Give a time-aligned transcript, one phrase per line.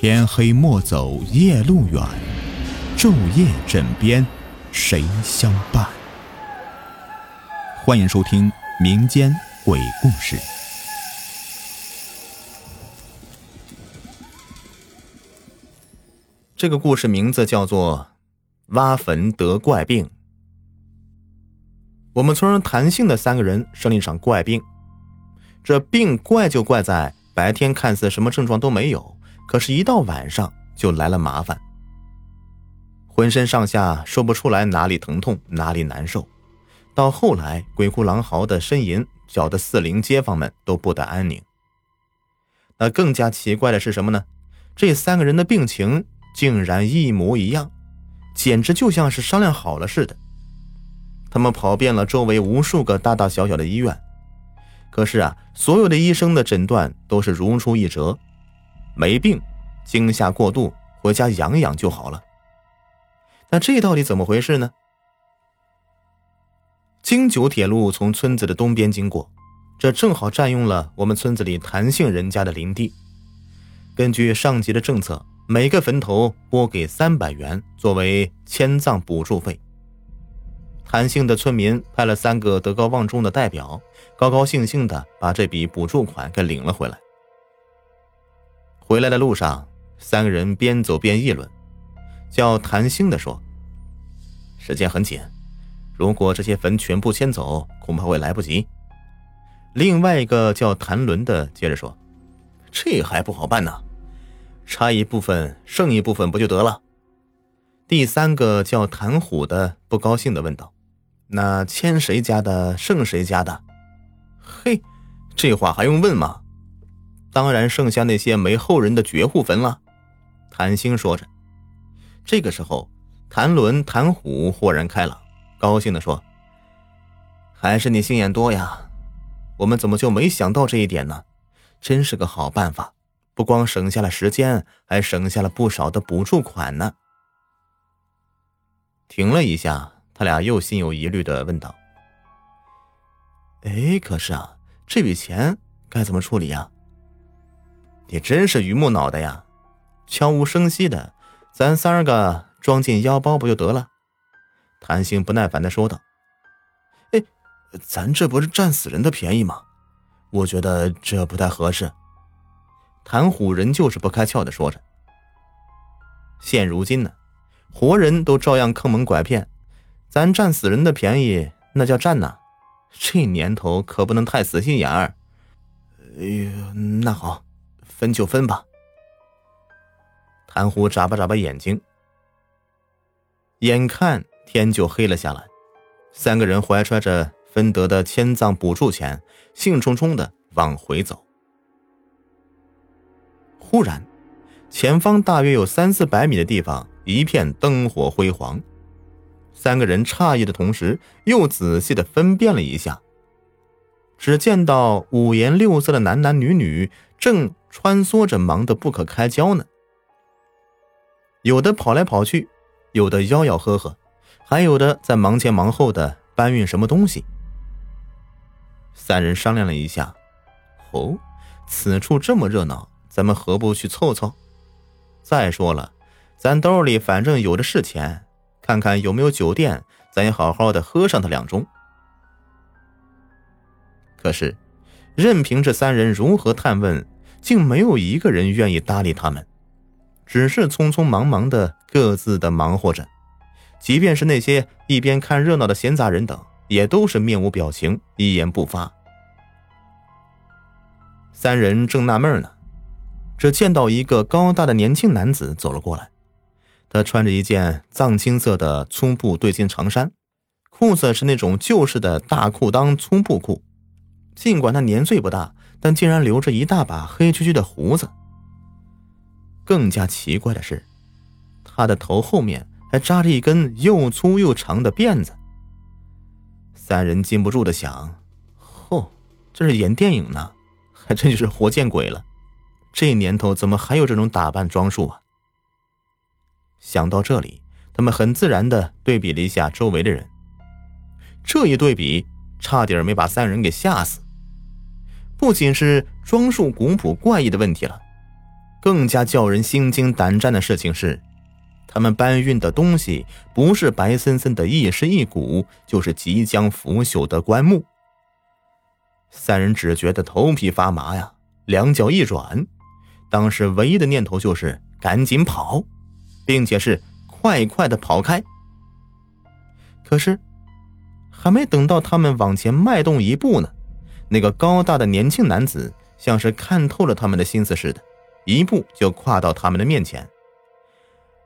[0.00, 2.00] 天黑莫走夜路远，
[2.96, 4.24] 昼夜枕边
[4.70, 5.88] 谁相伴？
[7.84, 8.48] 欢迎收听
[8.80, 9.34] 民间
[9.64, 10.38] 鬼故事。
[16.54, 18.06] 这个故事名字叫做
[18.76, 20.04] 《挖坟得怪病》。
[22.12, 24.62] 我们村谭姓的三个人生了一场怪病，
[25.64, 29.16] 这病怪就怪在白天看似什么症状都没有，
[29.48, 31.58] 可是，一到晚上就来了麻烦，
[33.06, 36.28] 浑身上下说不出来哪里疼痛，哪里难受，
[36.94, 41.40] 到后来鬼哭狼嚎的呻吟，搅得四邻街坊们都不得安宁。
[42.76, 44.22] 那更加奇怪的是什么呢？
[44.76, 47.70] 这三个人的病情竟然一模一样，
[48.34, 50.14] 简直就像是商量好了似的。
[51.30, 53.98] 他们跑遍了周围无数个大大小小的医院，
[54.90, 58.18] 可是啊，所有的医生的诊断都是如出一辙：
[58.98, 59.40] 没病，
[59.84, 62.20] 惊吓过度，回家养养就好了。
[63.48, 64.72] 那这到底怎么回事呢？
[67.00, 69.30] 京九铁路从村子的东边经过，
[69.78, 72.92] 这正好占用了我们村子里谭姓人家的林地。
[73.94, 79.58] 根据上级的政策，每个坟头拨给三百元作为迁葬补助费。
[80.84, 83.80] 谭姓的村民派了三个德高望重的代表，
[84.16, 86.98] 高高兴兴的把这笔补助款给领了回来。
[88.88, 91.46] 回来的路上，三个人边走边议论。
[92.30, 93.38] 叫谭兴的说
[94.58, 95.20] ：“时间很紧，
[95.94, 98.66] 如果这些坟全部迁走，恐怕会来不及。”
[99.76, 101.94] 另外一个叫谭伦的接着说
[102.72, 103.78] ：“这还不好办呢，
[104.64, 106.80] 差一部分，剩一部分不就得了？”
[107.86, 110.72] 第三个叫谭虎的不高兴的问道。
[111.26, 113.62] 那迁谁家的剩谁家的？
[114.40, 114.80] 嘿，
[115.36, 116.40] 这话还用问吗？
[117.32, 119.80] 当然剩下那些没后人的绝户坟了。
[120.50, 121.26] 谭兴说着，
[122.24, 122.90] 这个时候，
[123.28, 125.20] 谭伦、谭虎豁然开朗，
[125.58, 126.22] 高兴的说
[127.54, 128.90] ：“还是你心眼多呀！
[129.58, 131.24] 我们怎么就没想到这一点呢？
[131.80, 132.92] 真是个好办法，
[133.34, 136.94] 不光省下了时间，还省下了不少的补助款呢。”
[139.08, 139.92] 停了一下。
[140.14, 141.72] 他俩又心有疑虑的问道
[143.62, 145.56] ：“哎，可是啊，这笔钱
[145.88, 146.68] 该怎么处理呀？”
[148.08, 149.44] 你真是榆木脑袋呀！
[150.06, 151.12] 悄无声息的，
[151.52, 153.88] 咱三儿个装进腰包不就得了？
[154.80, 156.00] 谭兴不耐烦的说道
[157.12, 157.22] ：“哎，
[157.82, 159.62] 咱这不是占死人的便宜吗？
[160.30, 161.92] 我觉得这不太合适。”
[163.04, 164.80] 谭虎仍旧是不开窍的说着
[166.40, 167.12] ：“现如今呢，
[167.72, 169.48] 活人都照样坑蒙拐骗。”
[170.08, 172.38] 咱占死人的便宜，那叫占呐！
[172.90, 175.14] 这年头可不能太死心眼儿。
[176.18, 177.44] 哎呀，那好，
[177.98, 178.64] 分就分吧。
[180.46, 181.80] 谭虎眨巴眨巴眼睛，
[183.58, 185.44] 眼看天就黑了下来，
[186.12, 189.20] 三个人怀揣着分得的迁葬补助钱，
[189.52, 191.24] 兴冲冲的往回走。
[193.58, 194.06] 忽然，
[194.70, 198.60] 前方大约有三四百米的地方，一片灯火辉煌。
[199.52, 203.02] 三个人诧异的同时，又仔细的分辨了一下，
[204.16, 209.64] 只见到五颜六色的男男女女正穿梭着，忙得不可开交呢。
[211.42, 212.48] 有的跑来跑去，
[212.92, 213.96] 有的吆吆喝喝，
[214.44, 217.24] 还有的在忙前忙后的搬运什么东西。
[218.94, 220.14] 三人商量了一下，
[220.90, 221.16] 哦，
[221.66, 224.34] 此处这么热闹，咱们何不去凑凑？
[225.22, 225.92] 再说了，
[226.36, 228.24] 咱兜里反正有的是钱。
[228.60, 231.64] 看看有没有酒店，咱也好好的喝上他两盅。
[234.20, 234.54] 可是，
[235.14, 237.06] 任凭这三人如何探问，
[237.40, 239.46] 竟没有一个人愿意搭理他们，
[240.26, 243.06] 只是匆匆忙忙的各自的忙活着。
[243.80, 248.92] 即便是那些一边看热闹的闲杂人等，也都是面无表情，一言不发。
[251.32, 252.50] 三人正纳闷呢，
[253.38, 256.10] 只见到一个高大的年轻男子走了过来。
[256.90, 260.10] 他穿着一件藏青色的粗布对襟长衫，
[260.70, 263.62] 裤子是那种旧式的大裤裆粗布裤。
[264.34, 268.10] 尽管他年岁不大，但竟然留着一大把黑黢黢的胡子。
[269.64, 270.84] 更加奇怪的是，
[271.64, 275.34] 他的头后面还扎着一根又粗又长的辫子。
[276.74, 278.16] 三人禁不住的想
[278.88, 279.08] ：“嚯，
[279.52, 280.52] 这是演电影呢，
[280.92, 282.24] 还真就是活见鬼了！
[282.92, 285.20] 这年头怎么还有这种打扮装束啊？”
[286.80, 287.60] 想到这里，
[287.92, 290.26] 他们很自然的对比了一下周围的人。
[291.44, 292.26] 这一对比，
[292.58, 294.20] 差点没把三人给吓死。
[295.38, 297.98] 不仅是装束古朴怪异的问题了，
[298.82, 301.20] 更加叫人心惊胆战的事情是，
[301.86, 303.24] 他们搬运的东西
[303.54, 307.84] 不是白森森的一尸一骨，就是即将腐朽的棺木。
[309.30, 311.32] 三人只觉得头皮发麻呀，
[311.66, 312.66] 两脚一软，
[313.30, 315.84] 当时唯一的念头就是赶紧跑，
[316.44, 318.42] 并且是快快的跑开。
[320.04, 320.38] 可是，
[321.30, 323.68] 还没等到他们往前迈动一步呢，
[324.28, 328.00] 那个高大的年轻男子像是看透了他们的心思似的，
[328.44, 330.28] 一步就跨到他们的面前。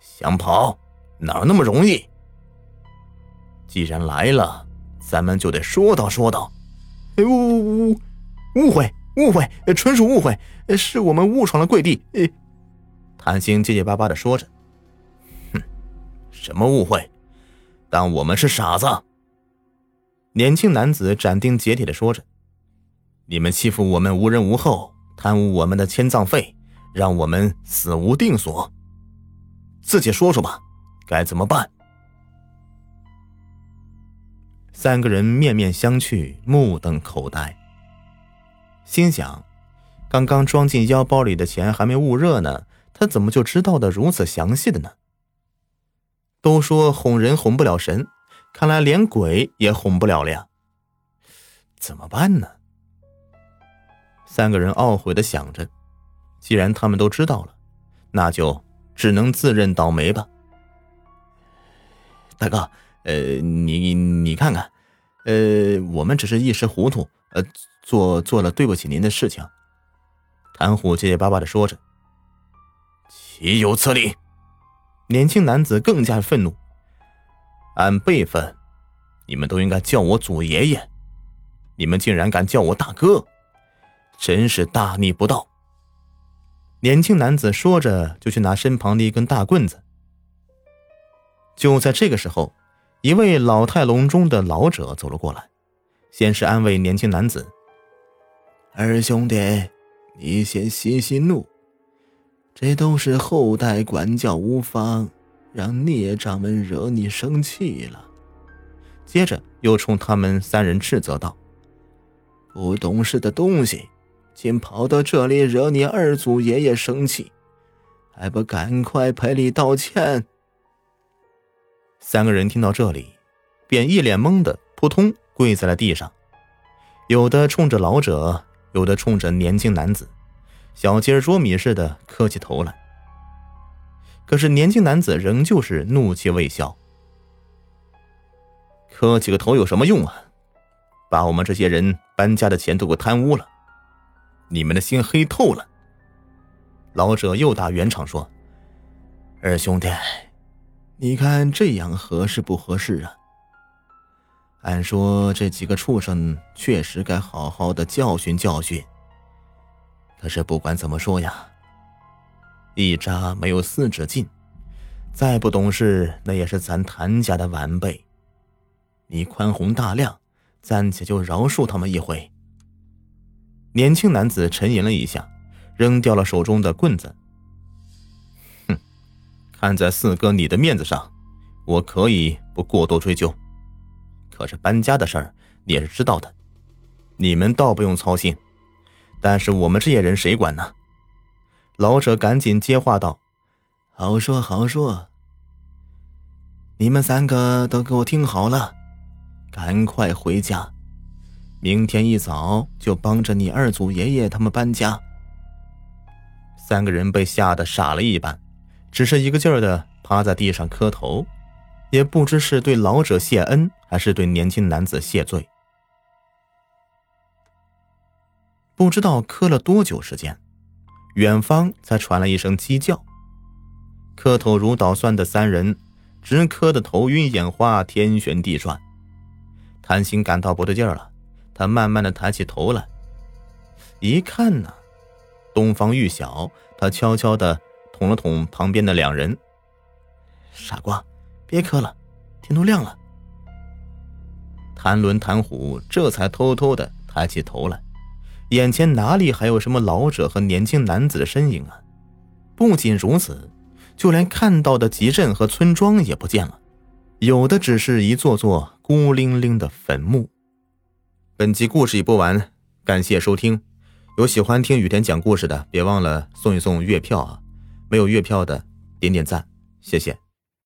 [0.00, 0.78] 想跑
[1.18, 2.04] 哪那么容易？
[3.66, 4.66] 既然来了，
[5.00, 6.50] 咱们就得说道说道。
[7.18, 8.00] 误误误
[8.54, 10.38] 误会误会，纯属误会，
[10.76, 12.00] 是我们误闯了贵地。
[13.18, 14.46] 谭星结结巴巴的说着
[15.52, 15.60] ：“哼，
[16.30, 17.10] 什么误会？”
[17.90, 18.86] 当我们是傻子？
[20.32, 22.22] 年轻男子斩钉截铁的说着
[23.30, 26.56] ：“你们欺负我们无人无后，贪污我们的迁葬费，
[26.94, 28.72] 让我们死无定所。
[29.82, 30.58] 自己说说吧，
[31.06, 31.70] 该怎么办？”
[34.72, 37.54] 三个人面面相觑，目瞪口呆，
[38.86, 39.44] 心想：
[40.08, 42.64] 刚刚装进腰包里的钱还没捂热呢，
[42.94, 44.92] 他怎么就知道的如此详细的呢？
[46.40, 48.06] 都说哄人哄不了神，
[48.54, 50.46] 看来连鬼也哄不了了呀。
[51.78, 52.48] 怎么办呢？
[54.38, 55.68] 三个人懊悔的想着，
[56.38, 57.56] 既然他们都知道了，
[58.12, 58.64] 那就
[58.94, 60.28] 只能自认倒霉吧。
[62.38, 62.70] 大哥，
[63.02, 64.70] 呃，你你看看，
[65.24, 67.42] 呃，我们只是一时糊涂，呃，
[67.82, 69.44] 做做了对不起您的事情。
[70.54, 71.76] 谭虎结结巴巴的说着
[73.10, 74.14] ：“岂有此理！”
[75.10, 76.54] 年轻男子更加愤怒。
[77.74, 78.54] 按辈分，
[79.26, 80.88] 你们都应该叫我祖爷爷，
[81.74, 83.26] 你们竟然敢叫我大哥，
[84.18, 85.48] 真是大逆不道！
[86.80, 89.82] 年轻男子说着，就去拿身旁的一根大棍子。
[91.56, 92.52] 就在这个时候，
[93.00, 95.48] 一位老态龙钟的老者走了过来，
[96.10, 97.46] 先是安慰年轻男子
[98.74, 99.70] ：“二兄弟，
[100.18, 101.46] 你先息息怒。”
[102.54, 105.08] 这都是后代管教无方，
[105.52, 108.04] 让孽障们惹你生气了。
[109.06, 111.36] 接着又冲他们三人斥责道
[112.52, 113.88] ：“不懂事的东西，
[114.38, 117.32] 竟跑到这里惹你二祖爷爷生气，
[118.14, 120.24] 还不赶快赔礼道歉！”
[121.98, 123.14] 三个人听到这里，
[123.66, 126.12] 便一脸懵的扑通跪在了地上，
[127.08, 130.08] 有的冲着老者，有的冲着年轻男子。
[130.72, 132.72] 小鸡儿捉米似的磕起头来，
[134.24, 136.76] 可是年轻男子仍旧是怒气未消。
[138.88, 140.14] 磕几个头有什么用啊？
[141.10, 143.48] 把我们这些人搬家的钱都给贪污了，
[144.48, 145.66] 你们的心黑透了。
[146.94, 148.28] 老者又打圆场说
[149.40, 149.88] ：“二兄弟，
[150.96, 153.14] 你看这样合适不合适啊？
[154.62, 158.82] 按说这几个畜生确实该好好的教训教训。”
[160.20, 161.46] 可是不管怎么说呀，
[162.74, 164.28] 一扎没有四指劲，
[165.12, 168.04] 再不懂事，那也是咱谭家的晚辈。
[169.06, 170.18] 你宽宏大量，
[170.60, 172.28] 暂且就饶恕他们一回。
[173.72, 175.28] 年轻男子沉吟了一下，
[175.76, 177.14] 扔掉了手中的棍子。
[178.66, 178.78] 哼，
[179.52, 181.10] 看在四哥你的面子上，
[181.66, 183.34] 我可以不过多追究。
[184.30, 185.34] 可是搬家的事儿
[185.64, 186.34] 你也是知道的，
[187.16, 188.36] 你们倒不用操心。
[189.20, 190.74] 但是我们这些人谁管呢？
[191.76, 193.20] 老者赶紧接话道
[193.94, 195.08] ：“好说好说，
[196.78, 198.74] 你们三个都给我听好了，
[199.50, 200.72] 赶快回家，
[201.60, 205.00] 明天一早就帮着你二祖爷爷他们搬家。”
[206.68, 208.38] 三个人被吓得傻了一般，
[208.92, 211.26] 只是一个劲儿的趴在地上磕头，
[211.90, 215.48] 也不知是对老者谢恩，还是对年轻男子谢罪。
[218.74, 220.38] 不知道磕了多久时间，
[221.14, 223.02] 远方才传来一声鸡叫。
[224.14, 225.76] 磕头如捣蒜的三人，
[226.22, 228.78] 直磕得头晕眼花、天旋地转。
[229.80, 231.10] 谭鑫感到不对劲儿了，
[231.58, 232.86] 他慢慢的抬起头来，
[233.98, 234.72] 一看呢，
[235.52, 236.48] 东方玉晓，
[236.78, 237.60] 他悄悄的
[237.92, 239.36] 捅了捅旁边的两人
[240.54, 241.04] ：“傻瓜，
[241.48, 241.92] 别磕了，
[242.40, 242.96] 天都亮了。”
[244.76, 247.82] 谭伦、谭虎这才偷偷的抬起头来。
[248.50, 251.80] 眼前哪里还有什么老者和年轻男子的身影啊？
[252.54, 253.50] 不仅如此，
[253.96, 256.60] 就连看到的集镇和村庄也不见了，
[257.18, 260.30] 有的只是一座座孤零零的坟墓。
[261.38, 262.50] 本集故事已播完，
[262.84, 263.60] 感谢收听。
[264.16, 267.38] 有喜欢听雨田讲故事的，别忘了送一送月票啊！
[267.88, 268.64] 没有月票的，
[268.98, 269.46] 点点赞，
[269.80, 270.18] 谢谢。